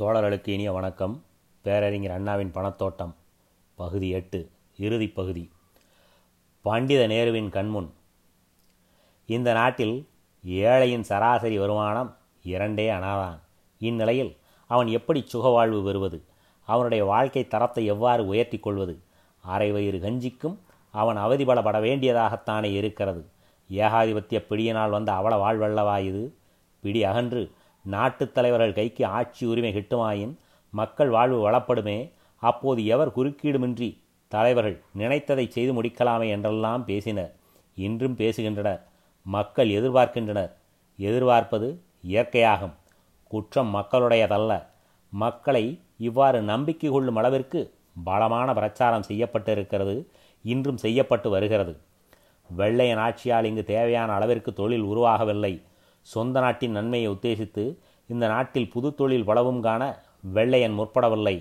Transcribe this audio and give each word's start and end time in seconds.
தோழர்களுக்கு 0.00 0.48
இனிய 0.48 0.72
வணக்கம். 0.72 1.24
பேரறிஞர் 1.60 2.10
அண்ணாவின் 2.10 2.52
பணத்தோட்டம் 2.54 3.14
பகுதி 3.74 4.10
எட்டு 4.10 4.50
இறுதி 4.76 5.08
பகுதி. 5.08 5.52
பண்டித 6.60 7.06
நேருவின் 7.06 7.48
கண்முன். 7.48 7.92
இந்த 9.26 9.52
நாட்டில் 9.52 10.08
ஏழையின் 10.46 11.00
சராசரி 11.00 11.58
வருமானம் 11.58 12.16
இரண்டே 12.42 12.90
அனாதான். 12.90 13.38
இந்நிலையில் 13.78 14.36
அவன் 14.66 14.86
எப்படி 14.86 15.26
சுகவாழ்வு 15.32 15.84
பெறுவது? 15.84 16.22
அவனுடைய 16.64 17.04
வாழ்க்கை 17.04 17.48
தரத்தை 17.48 17.86
எவ்வாறு 17.86 18.26
உயர்த்தி 18.26 18.58
கொள்வது? 18.58 18.98
அரை 19.42 19.72
வயிறு 19.72 19.98
கஞ்சிக்கும் 19.98 20.56
அவன் 20.90 21.16
அவதிபலப்பட 21.16 21.80
வேண்டியதாகத்தானே 21.80 22.72
இருக்கிறது? 22.72 23.24
ஏகாதிபத்திய 23.70 24.46
பிடியினால் 24.46 24.90
வந்த 24.90 25.12
அவள 25.12 25.32
வாழ்வல்லவா 25.34 26.04
இது? 26.04 26.34
பிடி 26.80 27.04
அகன்று 27.04 27.52
நாட்டுத் 27.82 28.34
தலைவர்கள் 28.34 28.72
கைக்கு 28.72 29.06
ஆட்சி 29.06 29.46
உரிமை 29.46 29.74
கிட்டுமாயின் 29.74 30.36
மக்கள் 30.70 31.08
வாழ்வு 31.08 31.50
வளப்படுமே 31.50 32.12
அப்போது 32.36 32.86
எவர் 32.86 33.16
குறுக்கீடுமின்றி 33.16 33.98
தலைவர்கள் 34.28 34.82
நினைத்ததை 34.98 35.48
செய்து 35.48 35.82
முடிக்கலாமே 35.82 36.28
என்றெல்லாம் 36.28 36.84
பேசினர். 36.84 37.34
இன்றும் 37.74 38.16
பேசுகின்றனர். 38.16 38.80
மக்கள் 39.22 39.68
எதிர்பார்க்கின்றனர். 39.68 40.50
எதிர்பார்ப்பது 40.96 41.80
இயற்கையாகும். 42.08 42.72
குற்றம் 43.24 43.74
மக்களுடையதல்ல. 43.74 44.62
மக்களை 45.10 45.80
இவ்வாறு 45.98 46.42
நம்பிக்கை 46.42 46.90
கொள்ளும் 46.90 47.16
அளவிற்கு 47.16 47.74
பலமான 48.04 48.52
பிரச்சாரம் 48.52 49.02
செய்யப்பட்டிருக்கிறது. 49.08 50.06
இன்றும் 50.42 50.76
செய்யப்பட்டு 50.76 51.30
வருகிறது. 51.30 51.76
வெள்ளையன் 52.50 52.98
ஆட்சியால் 52.98 53.44
இங்கு 53.44 53.64
தேவையான 53.64 54.12
அளவிற்கு 54.12 54.52
தொழில் 54.52 54.82
உருவாகவில்லை. 54.82 55.62
சொந்த 56.06 56.40
நாட்டின் 56.44 56.76
நன்மையை 56.78 57.08
உத்தேசித்து 57.14 57.64
இந்த 58.10 58.24
நாட்டில் 58.34 58.70
புது 58.74 58.88
தொழில் 58.98 59.28
வளவும் 59.30 59.60
காண 59.66 59.82
வெள்ளையன் 60.36 60.76
முற்படவில்லை. 60.78 61.36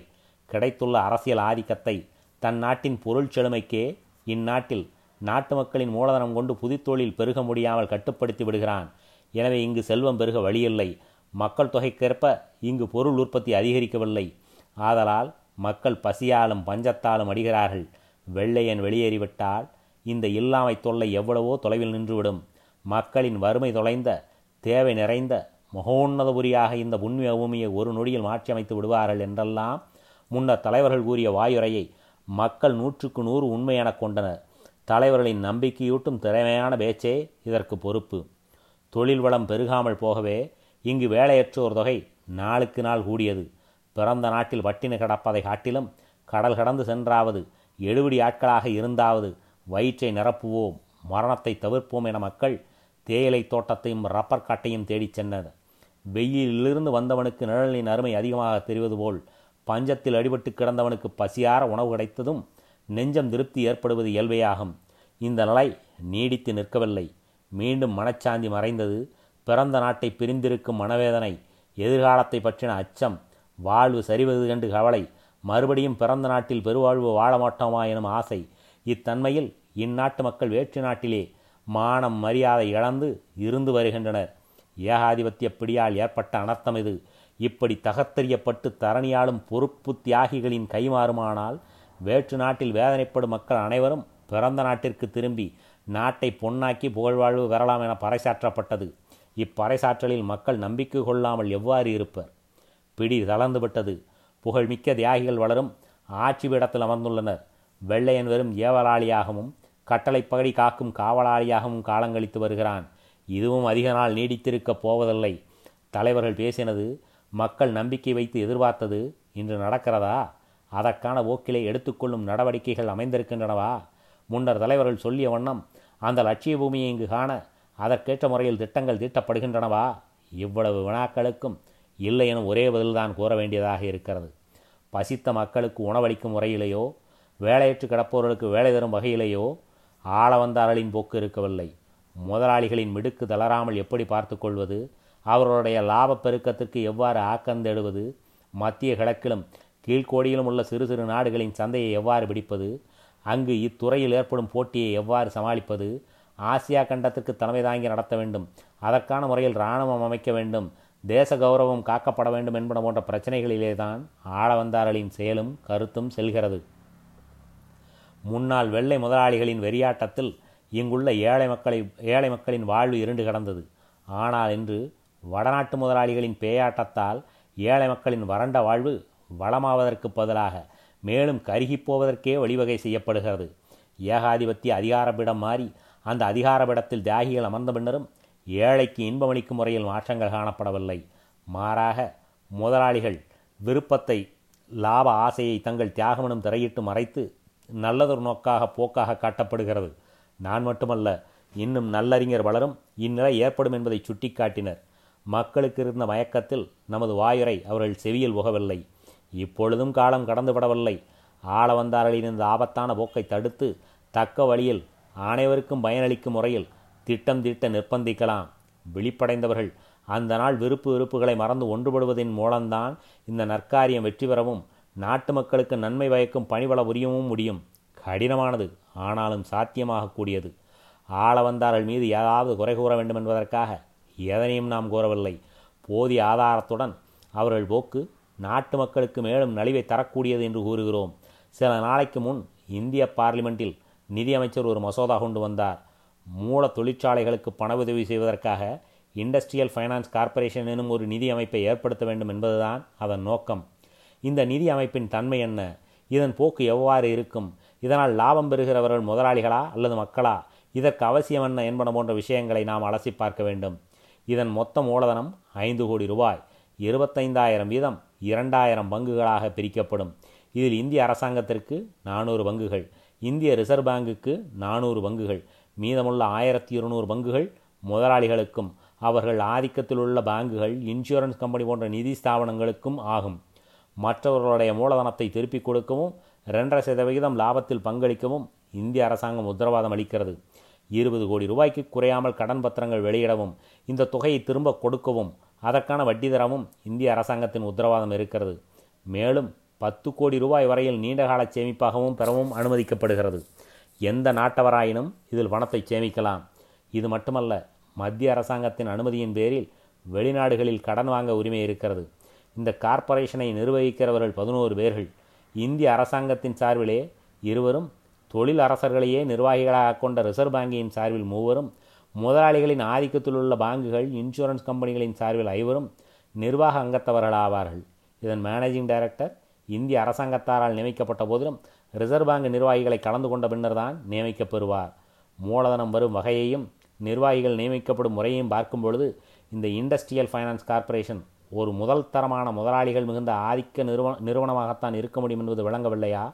கிடைத்துள்ள 0.49 0.95
அரசியல் 1.07 1.43
ஆதிக்கத்தை 1.49 1.95
தன் 2.41 2.59
நாட்டின் 2.63 2.97
பொருள் 3.05 3.31
செழுமைக்கே 3.35 3.83
இந்நாட்டில் 4.27 4.85
நாட்டு 5.21 5.53
மக்களின் 5.59 5.93
மூலதனம் 5.95 6.35
கொண்டு 6.37 6.53
புதுத்தொழில் 6.61 7.15
பெருக 7.17 7.39
முடியாமல் 7.47 7.91
கட்டுப்படுத்தி 7.93 8.43
விடுகிறான். 8.43 8.87
எனவே 9.33 9.57
இங்கு 9.63 9.81
செல்வம் 9.89 10.19
பெருக 10.21 10.37
வழியில்லை. 10.39 10.89
மக்கள் 11.33 11.73
தொகைக்கேற்ப 11.73 12.25
இங்கு 12.69 12.85
பொருள் 12.93 13.17
உற்பத்தி 13.23 13.51
அதிகரிக்கவில்லை. 13.59 14.25
ஆதலால் 14.77 15.29
மக்கள் 15.65 16.01
பசியாலும் 16.05 16.63
பஞ்சத்தாலும் 16.69 17.31
அடிகிறார்கள். 17.31 17.85
வெள்ளையன் 18.27 18.81
வெளியேறிவிட்டால் 18.85 19.67
இந்த 20.05 20.25
இல்லாமை 20.39 20.75
தொல்லை 20.85 21.07
எவ்வளவோ 21.19 21.53
தொலைவில் 21.63 21.93
நின்றுவிடும். 21.95 22.41
மக்களின் 22.85 23.37
வறுமை 23.43 23.71
தொலைந்த 23.77 24.09
தேவை 24.59 24.93
நிறைந்த 24.93 25.33
மகோன்னதபுரியாக 25.73 26.73
இந்த 26.73 26.95
புண்ணிய 26.97 27.31
பூமியை 27.33 27.69
ஒரு 27.69 27.93
நொடியில் 27.93 28.25
மாற்றியமைத்து 28.25 28.73
விடுவார்கள் 28.73 29.19
என்றெல்லாம் 29.19 29.79
முன்னர் 30.31 30.59
தலைவர்கள் 30.59 31.03
கூறிய 31.03 31.31
வாயுரையை 31.31 31.83
மக்கள் 32.27 32.75
நூற்றுக்கு 32.75 33.23
நூறு 33.23 33.45
உண்மை 33.49 33.75
எனக் 33.75 33.99
கொண்டனர். 33.99 34.41
தலைவர்களின் 34.83 35.43
நம்பிக்கையூட்டும் 35.45 36.19
திறமையான 36.19 36.77
பேச்சே 36.77 37.13
இதற்கு 37.43 37.77
பொறுப்பு. 37.77 38.19
தொழில் 38.93 39.19
வளம் 39.19 39.47
பெருகாமல் 39.47 39.97
போகவே 39.97 40.37
இங்கு 40.81 41.07
வேலையற்றோர் 41.09 41.77
தொகை 41.79 42.07
நாளுக்கு 42.25 42.81
நாள் 42.81 43.03
கூடியது. 43.03 43.51
பிறந்த 43.95 44.29
நாட்டில் 44.29 44.63
வட்டினு 44.63 44.97
கிடப்பதை 45.03 45.41
காட்டிலும் 45.41 45.87
கடல் 46.25 46.55
கடந்து 46.55 46.83
சென்றாவது 46.83 47.47
எழுபடி 47.79 48.21
ஆட்களாக 48.21 48.65
இருந்தாவது 48.69 49.29
வயிற்றை 49.67 50.09
நிரப்புவோம் 50.11 50.77
மரணத்தை 51.09 51.57
தவிர்ப்போம் 51.61 52.03
என 52.03 52.19
மக்கள் 52.19 52.55
தேயிலை 53.09 53.41
தோட்டத்தையும் 53.51 54.05
ரப்பர் 54.15 54.47
காட்டையும் 54.47 54.87
தேடிச் 54.89 55.17
சென்றது. 55.17 55.49
வெயிலிலிருந்து 56.15 56.91
வந்தவனுக்கு 56.97 57.43
நிழலின் 57.49 57.89
அருமை 57.93 58.11
அதிகமாக 58.19 58.55
தெரிவது 58.69 58.95
போல் 59.01 59.19
பஞ்சத்தில் 59.67 60.17
அடிபட்டு 60.19 60.49
கிடந்தவனுக்கு 60.51 61.09
பசியார 61.21 61.61
உணவு 61.73 61.89
கிடைத்ததும் 61.93 62.41
நெஞ்சம் 62.89 63.31
திருப்தி 63.33 63.61
ஏற்படுவது 63.69 64.09
இயல்பேயாகும். 64.13 64.73
இந்த 65.21 65.41
நிலை 65.49 65.67
நீடித்து 66.11 66.51
நிற்கவில்லை. 66.53 67.05
மீண்டும் 67.51 67.93
மனச்சாந்தி 67.99 68.49
மறைந்தது. 68.55 68.99
பிறந்த 69.47 69.75
நாட்டை 69.79 70.09
பிரிந்திருக்கும் 70.19 70.79
மனவேதனை 70.81 71.33
எதிர்காலத்தை 71.77 72.39
பற்றின 72.45 72.71
அச்சம் 72.81 73.17
வாழ்வு 73.59 74.01
சரிவது 74.09 74.43
கண்டு 74.47 74.67
கவலை 74.73 75.01
மறுபடியும் 75.43 75.97
பிறந்த 76.01 76.27
நாட்டில் 76.27 76.65
பெருவாழ்வு 76.67 77.09
வாழ 77.17 77.33
மாட்டோமா 77.37 77.81
எனும் 77.91 78.09
ஆசை 78.17 78.39
இத்தன்மையில் 78.85 79.49
இந்நாட்டு 79.83 80.21
மக்கள் 80.23 80.53
வேற்று 80.55 80.79
நாட்டிலே 80.81 81.21
மானம் 81.75 82.17
மரியாதை 82.23 82.67
இழந்து 82.69 83.07
இருந்து 83.45 83.71
வருகின்றனர். 83.71 84.29
ஏகாதிபத்திய 84.77 85.47
பிடியால் 85.59 85.95
ஏற்பட்ட 86.03 86.33
அனர்த்தம் 86.39 86.77
இது. 86.77 86.93
இப்படி 87.39 87.75
தகத்தறியப்பட்டு 87.83 88.67
தரணியாலும் 88.83 89.41
பொறுப்பு 89.49 89.91
தியாகிகளின் 90.05 90.67
கைமாறுமானால் 90.73 91.57
வேற்று 91.99 92.37
நாட்டில் 92.37 92.73
வேதனைப்படும் 92.73 93.33
மக்கள் 93.35 93.57
அனைவரும் 93.57 94.05
பிறந்த 94.31 94.61
நாட்டிற்கு 94.63 95.05
திரும்பி 95.09 95.47
நாட்டை 95.87 96.29
பொன்னாக்கி 96.41 96.87
புகழ்வாழ்வு 96.95 97.45
பெறலாம் 97.49 97.81
என 97.81 97.93
பறைசாற்றப்பட்டது. 98.01 98.87
இப்பறைசாற்றலில் 99.37 100.29
மக்கள் 100.31 100.57
நம்பிக்கை 100.57 101.01
கொள்ளாமல் 101.03 101.49
எவ்வாறு 101.49 101.89
இருப்பர்? 101.93 102.29
பிடி 102.97 103.17
தளர்ந்துவிட்டது 103.23 103.93
புகழ்மிக்க 104.45 104.93
தியாகிகள் 104.93 105.41
வளரும் 105.43 105.71
ஆட்சி 106.09 106.47
பீடத்தில் 106.47 106.85
அமர்ந்துள்ளனர். 106.87 107.41
வெள்ளையன் 107.81 108.29
வெறும் 108.31 108.53
ஏவலாளியாகவும் 108.57 109.51
கட்டளை 109.89 110.21
பகடி 110.21 110.51
காக்கும் 110.51 110.95
காவலாளியாகவும் 110.99 111.81
காலங்கழித்து 111.81 112.39
வருகிறான். 112.39 112.85
இதுவும் 113.27 113.65
அதிக 113.65 113.87
நாள் 113.91 114.13
நீடித்திருக்கப் 114.13 114.83
போவதில்லை. 114.83 115.33
தலைவர்கள் 115.89 116.39
பேசினது 116.41 116.85
மக்கள் 117.33 117.71
நம்பிக்கை 117.71 118.13
வைத்து 118.13 118.37
எதிர்பார்த்தது 118.39 118.99
இன்று 119.33 119.55
நடக்கிறதா? 119.57 120.17
அதற்கான 120.69 121.17
போக்கிலே 121.23 121.61
எடுத்துக்கொள்ளும் 121.63 122.23
நடவடிக்கைகள் 122.23 122.91
அமைந்திருக்கின்றனவா? 122.93 123.71
முன்னர் 124.25 124.59
தலைவர்கள் 124.59 125.03
சொல்லிய 125.05 125.29
வண்ணம் 125.29 125.61
அந்த 125.99 126.23
லட்சிய 126.23 126.57
பூமியை 126.57 126.89
இங்கு 126.89 127.07
காண 127.07 127.45
அதற்கேற்ற 127.79 128.27
முறையில் 128.27 128.57
திட்டங்கள் 128.57 128.97
தீட்டப்படுகின்றனவா? 128.97 129.85
இவ்வளவு 130.31 130.79
வினாக்களுக்கும் 130.89 131.57
இல்லை 131.97 132.27
எனும் 132.27 132.45
ஒரே 132.45 132.69
பதில்தான் 132.69 133.13
கூற 133.13 133.35
வேண்டியதாக 133.35 133.85
இருக்கிறது. 133.85 134.29
பசித்த 134.89 135.33
மக்களுக்கு 135.33 135.83
உணவளிக்கும் 135.83 136.35
முறையிலேயோ 136.35 136.83
வேலையற்று 137.39 137.87
கிடப்பவர்களுக்கு 137.87 138.49
வேலை 138.49 138.71
தரும் 138.71 138.93
வகையிலேயோ 138.93 139.45
ஆள 140.01 140.37
வந்தார்களின் 140.37 140.89
போக்கு 140.89 141.17
இருக்கவில்லை. 141.17 141.75
முதலாளிகளின் 142.29 142.91
மிடுக்கு 142.91 143.25
தளராமல் 143.25 143.75
எப்படி 143.75 144.05
பார்த்து 144.05 144.37
கொள்வது? 144.37 144.91
அவர்களுடைய 145.23 145.81
லாபப் 145.81 146.23
பெருக்கத்திற்கு 146.23 146.81
எவ்வாறு 146.81 147.19
ஆக்கந்தெடுவது 147.19 148.15
மத்திய 148.51 148.93
கிழக்கிலும் 148.95 149.45
கீழ்கோடியிலும் 149.87 150.47
உள்ள 150.51 150.63
சிறு 150.63 150.87
சிறு 150.87 151.03
நாடுகளின் 151.03 151.53
சந்தையை 151.53 151.91
எவ்வாறு 151.91 152.27
பிடிப்பது? 152.27 152.81
அங்கு 153.21 153.53
இத்துறையில் 153.61 154.11
ஏற்படும் 154.11 154.49
போட்டியை 154.49 154.91
எவ்வாறு 154.91 155.29
சமாளிப்பது? 155.29 156.05
ஆசியா 156.39 156.81
கண்டத்திற்கு 156.85 157.35
தலைமை 157.35 157.63
தாங்கி 157.63 157.87
நடத்த 157.87 158.15
வேண்டும். 158.15 158.49
அதற்கான 158.79 159.27
முறையில் 159.27 159.53
இராணுவம் 159.53 160.03
அமைக்க 160.03 160.31
வேண்டும். 160.31 160.71
தேச 161.07 161.37
கௌரவம் 161.37 161.85
காக்கப்பட 161.85 162.31
வேண்டும் 162.31 162.53
என்பன 162.53 162.81
போன்ற 162.81 163.03
பிரச்சனைகளிலே 163.11 163.75
தான் 163.75 164.09
ஆளவந்தார்களின் 164.29 165.07
செயலும் 165.07 165.59
கருத்தும் 165.61 166.09
செல்கிறது. 166.09 166.63
முன்னாள் 168.23 168.69
வெள்ளை 168.69 168.97
முதலாளிகளின் 168.97 169.63
வெறியாட்டத்தில் 169.65 170.31
இங்குள்ள 170.71 171.13
ஏழை 171.13 171.47
மக்களை 171.47 171.91
ஏழை 171.97 172.29
மக்களின் 172.29 172.63
வாழ்வு 172.63 172.99
இருண்டு 172.99 173.23
கிடந்தது. 173.23 173.67
ஆனால் 174.07 174.51
இன்று 174.51 174.93
வடநாட்டு 175.23 175.77
முதலாளிகளின் 175.77 176.37
பேயாட்டத்தால் 176.39 177.23
ஏழை 177.57 177.87
மக்களின் 177.87 178.25
வறண்ட 178.25 178.61
வாழ்வு 178.61 178.93
வளமாவதற்கு 179.39 180.07
பதிலாக 180.07 180.65
மேலும் 181.01 181.41
கருகிப்போவதற்கே 181.45 182.39
வழிவகை 182.39 182.77
செய்யப்படுகிறது. 182.77 183.55
ஏகாதிபத்திய 183.99 184.71
அதிகாரபிடம் 184.79 185.37
மாறி 185.37 185.71
அந்த 186.01 186.25
அதிகாரபிடத்தில் 186.25 187.01
தியாகிகள் 187.01 187.43
அமர்ந்த 187.43 187.71
பின்னரும் 187.71 188.09
ஏழைக்கு 188.47 189.01
இன்பமளிக்கும் 189.05 189.59
முறையில் 189.59 189.83
மாற்றங்கள் 189.83 190.29
காணப்படவில்லை. 190.29 191.05
மாறாக 191.43 192.15
முதலாளிகள் 192.51 193.25
விருப்பத்தை 193.57 194.33
லாப 194.71 195.11
ஆசையை 195.11 195.59
தங்கள் 195.59 195.95
தியாகமனும் 195.95 196.43
திரையிட்டு 196.45 196.81
மறைத்து 196.81 197.21
நல்லதொரு 197.71 198.21
நோக்காக 198.21 198.67
போக்காக 198.67 199.17
காட்டப்படுகிறது. 199.21 199.93
நான் 200.39 200.63
மட்டுமல்ல 200.63 201.25
இன்னும் 201.55 201.89
நல்லறிஞர் 201.89 202.41
வளரும் 202.41 202.79
இந்நிலை 202.95 203.39
ஏற்படும் 203.39 203.73
என்பதை 203.73 204.01
சுட்டிக்காட்டினர். 204.07 204.79
மக்களுக்கு 205.23 205.83
இருந்த 205.83 206.05
மயக்கத்தில் 206.05 206.71
நமது 206.85 207.13
வாயுரை 207.13 207.63
அவர்கள் 207.63 207.93
செவியில் 207.93 208.35
புகவில்லை. 208.35 208.85
இப்பொழுதும் 209.31 209.91
காலம் 209.91 210.27
கடந்துவிடவில்லை 210.27 211.03
ஆள 211.41 211.73
வந்தார்களின் 211.73 212.29
இந்த 212.29 212.45
ஆபத்தான 212.45 212.95
போக்கை 212.95 213.27
தடுத்து 213.27 213.77
தக்க 214.11 214.45
வழியில் 214.45 214.85
அனைவருக்கும் 215.13 215.83
பயனளிக்கும் 215.83 216.35
முறையில் 216.37 216.67
திட்டம் 217.03 217.41
திட்ட 217.41 217.69
நிர்பந்திக்கலாம். 217.69 218.47
விழிப்படைந்தவர்கள் 218.95 219.73
அந்த 220.05 220.37
நாள் 220.37 220.57
விருப்பு 220.57 220.89
விருப்புகளை 220.91 221.35
மறந்து 221.35 221.77
ஒன்றுபடுவதன் 221.77 222.33
மூலம்தான் 222.33 222.97
இந்த 223.25 223.45
நற்காரியம் 223.45 224.01
வெற்றி 224.01 224.27
பெறவும் 224.27 224.65
நாட்டு 225.03 225.31
மக்களுக்கு 225.37 225.75
நன்மை 225.83 226.07
பயக்கும் 226.13 226.47
பணிபல 226.51 226.79
புரியவும் 226.89 227.29
முடியும். 227.31 227.59
கடினமானது 227.97 228.65
ஆனாலும் 229.07 229.45
சாத்தியமாகக்கூடியது 229.51 230.49
ஆள 231.09 231.35
வந்தார்கள் 231.47 231.85
மீது 231.89 232.05
ஏதாவது 232.19 232.51
குறை 232.59 232.73
கூற 232.75 232.93
வேண்டும் 232.99 233.19
என்பதற்காக 233.19 233.71
எதனையும் 234.17 234.71
நாம் 234.73 234.91
கூறவில்லை. 234.93 235.33
போதிய 235.87 236.21
ஆதாரத்துடன் 236.31 236.93
அவர்கள் 237.33 237.69
போக்கு 237.71 238.01
நாட்டு 238.45 238.75
மக்களுக்கு 238.81 239.19
மேலும் 239.27 239.55
நலிவை 239.57 239.83
தரக்கூடியது 239.85 240.43
என்று 240.47 240.61
கூறுகிறோம். 240.67 241.11
சில 241.57 241.71
நாளைக்கு 241.85 242.19
முன் 242.25 242.41
இந்திய 242.79 243.03
பார்லிமெண்ட்டில் 243.19 243.75
நிதியமைச்சர் 244.09 244.69
ஒரு 244.71 244.79
மசோதா 244.85 245.15
கொண்டு 245.23 245.39
வந்தார். 245.45 245.79
மூல 246.27 246.63
தொழிற்சாலைகளுக்கு 246.77 247.49
பண 247.61 247.75
உதவி 247.81 248.03
செய்வதற்காக 248.11 248.63
இண்டஸ்ட்ரியல் 249.15 249.73
ஃபைனான்ஸ் 249.73 250.13
கார்ப்பரேஷன் 250.15 250.71
எனும் 250.73 250.91
ஒரு 250.95 251.05
நிதி 251.13 251.27
அமைப்பை 251.35 251.61
ஏற்படுத்த 251.71 252.03
வேண்டும் 252.09 252.31
என்பதுதான் 252.33 252.81
அதன் 253.05 253.25
நோக்கம். 253.29 253.63
இந்த 254.19 254.45
நிதி 254.45 254.69
அமைப்பின் 254.69 255.07
தன்மை 255.07 255.39
என்ன? 255.39 255.77
இதன் 256.07 256.35
போக்கு 256.35 256.65
எவ்வாறு 256.65 257.11
இருக்கும்? 257.11 257.55
இதனால் 257.79 258.13
லாபம் 258.13 258.51
பெறுகிறவர்கள் 258.51 259.03
முதலாளிகளா 259.03 259.71
அல்லது 259.71 259.95
மக்களா? 259.95 260.43
இதற்கு 260.71 261.05
அவசியம் 261.05 261.43
என்ன 261.43 261.65
என்பன 261.65 261.91
போன்ற 261.91 262.13
விஷயங்களை 262.13 262.63
நாம் 262.63 262.83
அலசி 262.83 263.15
பார்க்க 263.17 263.43
வேண்டும். 263.43 263.79
இதன் 264.25 264.47
மொத்த 264.47 264.81
மூலதனம் 264.81 265.37
ஐந்து 265.53 265.85
கோடி 265.85 266.05
ரூபாய். 266.05 266.43
இருபத்தைந்தாயிரம் 266.79 267.67
வீதம் 267.67 268.01
இரண்டாயிரம் 268.19 268.91
பங்குகளாக 268.91 269.53
பிரிக்கப்படும். 269.53 270.15
இதில் 270.51 270.73
இந்திய 270.73 271.03
அரசாங்கத்திற்கு 271.03 271.91
நானூறு 272.03 272.51
பங்குகள். 272.51 272.89
இந்திய 273.19 273.55
ரிசர்வ் 273.55 273.87
பேங்குக்கு 273.87 274.41
நானூறு 274.55 275.09
பங்குகள். 275.09 275.45
மீதமுள்ள 275.73 276.23
ஆயிரத்தி 276.23 276.75
இருநூறு 276.75 277.15
பங்குகள் 277.15 277.53
முதலாளிகளுக்கும் 277.87 278.73
அவர்கள் 278.99 279.37
ஆதிக்கத்தில் 279.37 279.95
உள்ள 279.95 280.21
பேங்குகள் 280.21 280.73
இன்சூரன்ஸ் 280.91 281.37
கம்பெனி 281.37 281.63
போன்ற 281.63 281.87
நிதி 281.87 282.17
ஸ்தாபனங்களுக்கும் 282.23 282.97
ஆகும். 282.97 283.41
மற்றவர்களுடைய 284.05 284.71
மூலதனத்தை 284.79 285.27
திருப்பிக் 285.35 285.67
கொடுக்கவும் 285.67 286.13
ரெண்டரை 286.55 286.81
சதவிகிதம் 286.87 287.37
லாபத்தில் 287.41 287.85
பங்களிக்கவும் 287.87 288.45
இந்திய 288.81 289.03
அரசாங்கம் 289.07 289.49
உத்தரவாதம் 289.51 289.93
அளிக்கிறது. 289.95 290.33
இருபது 290.89 291.25
கோடி 291.31 291.45
ரூபாய்க்கு 291.51 291.81
குறையாமல் 291.95 292.37
கடன் 292.39 292.61
பத்திரங்கள் 292.65 293.05
வெளியிடவும் 293.07 293.53
இந்த 293.91 294.07
தொகையை 294.13 294.39
திரும்ப 294.43 294.69
கொடுக்கவும் 294.83 295.31
அதற்கான 295.69 296.03
வட்டி 296.09 296.27
தரவும் 296.33 296.65
இந்திய 296.89 297.09
அரசாங்கத்தின் 297.15 297.67
உத்தரவாதம் 297.69 298.13
இருக்கிறது. 298.17 298.53
மேலும் 299.15 299.49
பத்து 299.83 300.09
கோடி 300.19 300.37
ரூபாய் 300.43 300.69
வரையில் 300.71 301.01
நீண்டகால 301.03 301.41
சேமிப்பாகவும் 301.55 302.15
பெறவும் 302.19 302.53
அனுமதிக்கப்படுகிறது. 302.59 303.39
எந்த 304.01 304.27
நாட்டவராயினும் 304.39 305.09
இதில் 305.33 305.51
பணத்தை 305.53 305.81
சேமிக்கலாம். 305.91 306.41
இது 306.97 307.07
மட்டுமல்ல 307.13 307.53
மத்திய 308.01 308.31
அரசாங்கத்தின் 308.35 308.91
அனுமதியின் 308.93 309.35
பேரில் 309.37 309.67
வெளிநாடுகளில் 310.05 310.85
கடன் 310.87 311.11
வாங்க 311.13 311.31
உரிமை 311.39 311.61
இருக்கிறது. 311.67 312.03
இந்த 312.57 312.69
கார்ப்பரேஷனை 312.83 313.47
நிர்வகிக்கிறவர்கள் 313.59 314.37
பதினோரு 314.39 314.73
பேர்கள். 314.75 315.07
இந்திய 315.55 315.87
அரசாங்கத்தின் 315.95 316.57
சார்பிலே 316.61 316.99
இருவரும் 317.43 317.87
தொழில் 318.33 318.61
அரசர்களையே 318.65 319.21
நிர்வாகிகளாக 319.31 319.97
கொண்ட 319.97 320.21
ரிசர்வ் 320.27 320.55
வங்கியின் 320.55 320.93
சார்பில் 320.95 321.27
மூவரும் 321.33 321.69
முதலாளிகளின் 322.15 322.83
ஆதிக்கத்தில் 322.93 323.37
உள்ள 323.39 323.55
பாங்குகள் 323.63 324.07
இன்சூரன்ஸ் 324.21 324.65
கம்பெனிகளின் 324.67 325.15
சார்பில் 325.19 325.51
ஐவரும் 325.59 325.87
நிர்வாக 326.35 326.75
அங்கத்தவர்களாவார்கள். 326.83 327.83
இதன் 328.21 328.43
மேனேஜிங் 328.45 328.89
டைரக்டர் 328.91 329.33
இந்திய 329.69 329.97
அரசாங்கத்தாரால் 330.03 330.75
நியமிக்கப்பட்ட 330.77 331.23
போதிலும் 331.25 331.57
ரிசர்வ் 331.93 332.29
பேங்க் 332.29 332.53
நிர்வாகிகளை 332.55 332.99
கலந்து 332.99 333.27
கொண்ட 333.29 333.45
பின்னர் 333.47 333.77
தான் 333.81 333.95
நியமிக்கப்பெறுவார் 334.11 334.91
மூலதனம் 335.39 335.93
வரும் 335.95 336.15
வகையையும் 336.17 336.65
நிர்வாகிகள் 336.99 337.59
நியமிக்கப்படும் 337.59 338.17
முறையையும் 338.17 338.53
பார்க்கும் 338.53 338.81
பொழுது 338.81 339.07
இந்த 339.51 339.67
இண்டஸ்ட்ரியல் 339.79 340.31
ஃபைனான்ஸ் 340.31 340.67
கார்ப்பரேஷன் 340.69 341.21
ஒரு 341.49 341.71
முதல் 341.71 342.09
தரமான 342.09 342.51
முதலாளிகள் 342.51 343.05
மிகுந்த 343.05 343.31
ஆதிக்க 343.31 343.83
நிறுவன 343.83 344.17
நிறுவனமாகத்தான் 344.25 344.93
இருக்க 344.93 345.19
முடியும் 345.19 345.47
என்பது 345.47 345.69
விளங்கவில்லையா? 345.69 346.33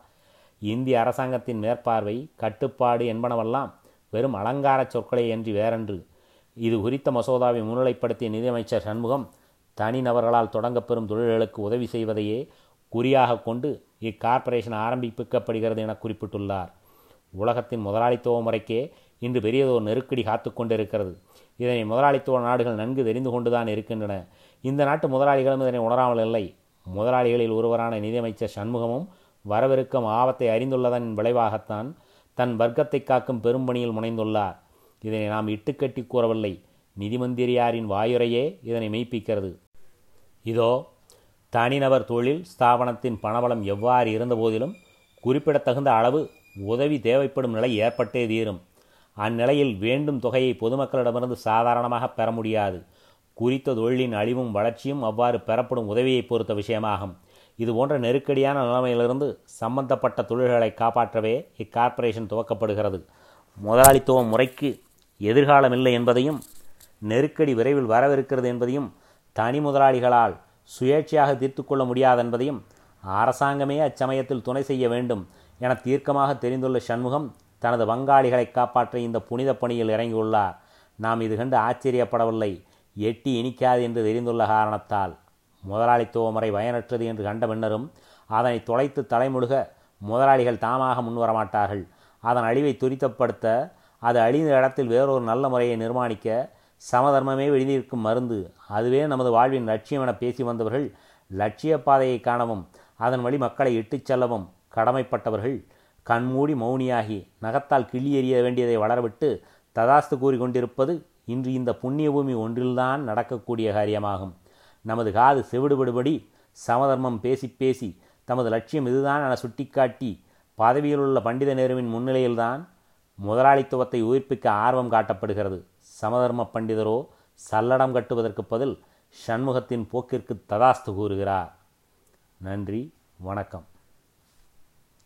இந்திய 0.59 0.99
அரசாங்கத்தின் 0.99 1.57
மேற்பார்வை 1.57 2.31
கட்டுப்பாடு 2.35 3.05
என்பனவெல்லாம் 3.13 3.71
வெறும் 4.09 4.33
அலங்கார 4.33 4.83
சொற்களே 4.83 5.27
என்று 5.27 5.53
வேறென்று. 5.53 6.05
இது 6.53 6.79
குறித்த 6.79 7.11
மசோதாவை 7.11 7.61
முன்னிலைப்படுத்திய 7.61 8.29
நிதியமைச்சர் 8.29 8.81
சண்முகம் 8.81 9.29
தனிநபர்களால் 9.81 10.53
தொடங்கப்பெறும் 10.53 11.05
தொழில்களுக்கு 11.05 11.59
உதவி 11.59 11.85
செய்வதையே 11.85 12.47
குறியாக 12.87 13.39
கொண்டு 13.39 13.85
இக்கார்ப்பரேஷன் 13.99 14.77
ஆரம்பிப்பிக்கப்படுகிறது 14.77 15.77
என 15.77 15.97
குறிப்பிட்டுள்ளார். 16.03 16.71
உலகத்தின் 17.29 17.79
முதலாளித்துவ 17.79 18.41
முறைக்கே 18.41 18.93
இன்று 19.19 19.39
பெரியதோர் 19.39 19.87
நெருக்கடி 19.89 20.23
காத்து 20.23 20.53
கொண்டிருக்கிறது. 20.53 21.13
இதனை 21.57 21.85
முதலாளித்துவ 21.85 22.39
நாடுகள் 22.39 22.79
நன்கு 22.81 23.03
தெரிந்து 23.03 23.29
கொண்டுதான் 23.31 23.67
இருக்கின்றன. 23.67 24.13
இந்த 24.61 24.83
நாட்டு 24.83 25.07
முதலாளிகளும் 25.09 25.63
இதனை 25.65 25.81
உணராமல் 25.87 26.23
இல்லை. 26.25 26.55
முதலாளிகளில் 26.85 27.53
ஒருவரான 27.57 27.99
நிதியமைச்சர் 27.99 28.55
சண்முகமும் 28.55 29.07
வரவிருக்கும் 29.45 30.07
ஆபத்தை 30.19 30.47
அறிந்துள்ளதன் 30.47 31.07
விளைவாகத்தான் 31.19 31.89
தன் 32.37 32.55
வர்க்கத்தை 32.55 33.03
காக்கும் 33.03 33.41
பெரும்பணியில் 33.43 33.95
முனைந்துள்ளார். 33.97 34.55
இதனை 35.01 35.27
நாம் 35.27 35.47
இட்டுக்கட்டி 35.47 36.07
கூறவில்லை. 36.07 36.53
நிதிமந்திரியாரின் 36.99 37.87
வாயுரையே 37.93 38.43
இதனை 38.63 38.89
மெய்ப்பிக்கிறது. 38.89 39.51
இதோ 40.43 40.69
தனிநபர் 41.49 42.05
தொழில் 42.05 42.41
ஸ்தாபனத்தின் 42.51 43.17
பணபலம் 43.23 43.61
எவ்வாறு 43.73 44.09
இருந்தபோதிலும் 44.17 44.73
குறிப்பிடத்தகுந்த 45.23 45.89
அளவு 45.91 46.19
உதவி 46.71 46.99
தேவைப்படும் 46.99 47.51
நிலை 47.51 47.69
ஏற்பட்டே 47.79 48.23
தீரும். 48.27 48.59
அந்நிலையில் 49.17 49.73
வேண்டும் 49.85 50.19
தொகையை 50.25 50.51
பொதுமக்களிடமிருந்து 50.61 51.37
சாதாரணமாக 51.47 52.05
பெற 52.17 52.27
முடியாது. 52.37 52.79
குறித்த 53.37 53.75
தொழிலின் 53.79 54.15
அழிவும் 54.21 54.51
வளர்ச்சியும் 54.57 55.03
அவ்வாறு 55.09 55.37
பெறப்படும் 55.47 55.89
உதவியை 55.93 56.21
பொறுத்த 56.25 56.53
விஷயமாகும். 56.53 57.13
இது 57.59 57.71
போன்ற 57.77 57.95
நெருக்கடியான 58.05 58.57
நிலைமையிலிருந்து 58.67 59.27
சம்பந்தப்பட்ட 59.61 60.19
தொழில்களை 60.29 60.69
காப்பாற்றவே 60.81 61.35
இக்கார்ப்பரேஷன் 61.63 62.29
துவக்கப்படுகிறது. 62.31 62.99
முதலாளித்துவ 63.57 64.23
முறைக்கு 64.31 64.69
எதிர்காலம் 65.21 65.75
இல்லை 65.77 65.91
என்பதையும் 65.99 66.39
நெருக்கடி 67.11 67.53
விரைவில் 67.59 67.91
வரவிருக்கிறது 67.93 68.47
என்பதையும் 68.53 68.89
தனி 69.35 69.59
முதலாளிகளால் 69.59 70.35
சுயேட்சையாக 70.69 71.31
தீர்த்து 71.37 71.61
கொள்ள 71.63 71.83
முடியாதென்பதையும் 71.83 72.59
அரசாங்கமே 73.03 73.77
அச்சமயத்தில் 73.87 74.45
துணை 74.47 74.61
செய்ய 74.69 74.85
வேண்டும் 74.93 75.23
என 75.59 75.73
தீர்க்கமாக 75.83 76.31
தெரிந்துள்ள 76.37 76.77
சண்முகம் 76.87 77.27
தனது 77.59 77.83
வங்காளிகளை 77.85 78.51
காப்பாற்ற 78.51 78.99
இந்த 78.99 79.19
புனித 79.19 79.55
பணியில் 79.55 79.89
இறங்கியுள்ளார். 79.89 80.55
நாம் 80.95 81.21
இது 81.21 81.35
கண்டு 81.35 81.57
ஆச்சரியப்படவில்லை. 81.57 82.63
எட்டி 82.95 83.31
இனிக்காது 83.41 83.81
என்று 83.81 84.03
தெரிந்துள்ள 84.03 84.45
காரணத்தால். 84.45 85.15
முதலாளித்துவ 85.63 86.31
முறை 86.31 86.51
பயனற்றது 86.51 87.05
என்று 87.05 87.23
கண்ட 87.23 87.47
பின்னரும் 87.47 87.91
அதனை 88.25 88.63
தொலைத்து 88.63 89.05
தலைமுழுக 89.09 89.67
முதலாளிகள் 89.97 90.63
தாமாக 90.65 91.01
முன்வரமாட்டார்கள். 91.01 91.83
அதன் 92.19 92.43
அழிவை 92.43 92.77
துரித்தப்படுத்த 92.79 93.71
அது 93.99 94.19
அழிந்த 94.19 94.57
இடத்தில் 94.57 94.87
வேறொரு 94.87 95.23
நல்ல 95.23 95.49
முறையை 95.49 95.75
நிர்மாணிக்க 95.81 96.49
சமதர்மமே 96.91 97.47
வெளியிருக்கும் 97.49 98.05
மருந்து. 98.07 98.53
அதுவே 98.67 99.07
நமது 99.07 99.31
வாழ்வின் 99.31 99.63
லட்சியம் 99.63 100.03
என 100.03 100.13
பேசி 100.13 100.43
வந்தவர்கள் 100.43 100.93
லட்சிய 101.27 101.81
பாதையை 101.81 102.19
காணவும் 102.19 102.67
அதன் 102.95 103.21
வழி 103.21 103.37
மக்களை 103.37 103.75
இட்டுச் 103.75 104.05
செல்லவும் 104.05 104.49
கடமைப்பட்டவர்கள். 104.75 105.65
கண்மூடி 106.05 106.53
மௌனியாகி 106.53 107.19
நகத்தால் 107.41 107.89
கிள்ளி 107.91 108.11
எறிய 108.19 108.41
வேண்டியதை 108.45 108.75
வளரவிட்டு 108.77 109.29
ததாஸ்து 109.75 110.15
கூறிக்கொண்டிருப்பது 110.23 110.93
இன்று 111.25 111.53
இந்த 111.53 111.71
புண்ணிய 111.75 112.11
பூமி 112.11 112.33
ஒன்றில்தான் 112.33 113.01
நடக்கக்கூடிய 113.01 113.67
காரியமாகும். 113.73 114.33
நமது 114.85 115.11
காது 115.11 115.41
செவிடுபடுபடி 115.51 116.13
சமதர்மம் 116.51 117.19
பேசி 117.19 117.47
பேசி 117.61 117.89
தமது 118.23 118.49
லட்சியம் 118.49 118.85
இதுதான் 118.85 119.23
என 119.25 119.35
சுட்டிக்காட்டி 119.35 120.11
பதவியில் 120.59 120.97
உள்ள 120.97 121.19
பண்டித 121.21 121.51
நேருவின் 121.55 121.91
முன்னிலையில்தான் 121.95 122.61
முதலாளித்துவத்தை 123.19 123.99
உயிர்ப்பிக்க 124.09 124.47
ஆர்வம் 124.65 124.91
காட்டப்படுகிறது. 124.91 125.59
சமதர்ம 125.99 126.49
பண்டிதரோ 126.53 126.97
சல்லடம் 127.39 127.95
கட்டுவதற்கு 127.97 128.43
பதில் 128.43 128.75
சண்முகத்தின் 129.15 129.87
போக்கிற்கு 129.91 130.33
ததாஸ்து 130.49 130.91
கூறுகிறார். 130.99 131.51
நன்றி 132.37 132.93
வணக்கம். 133.17 133.65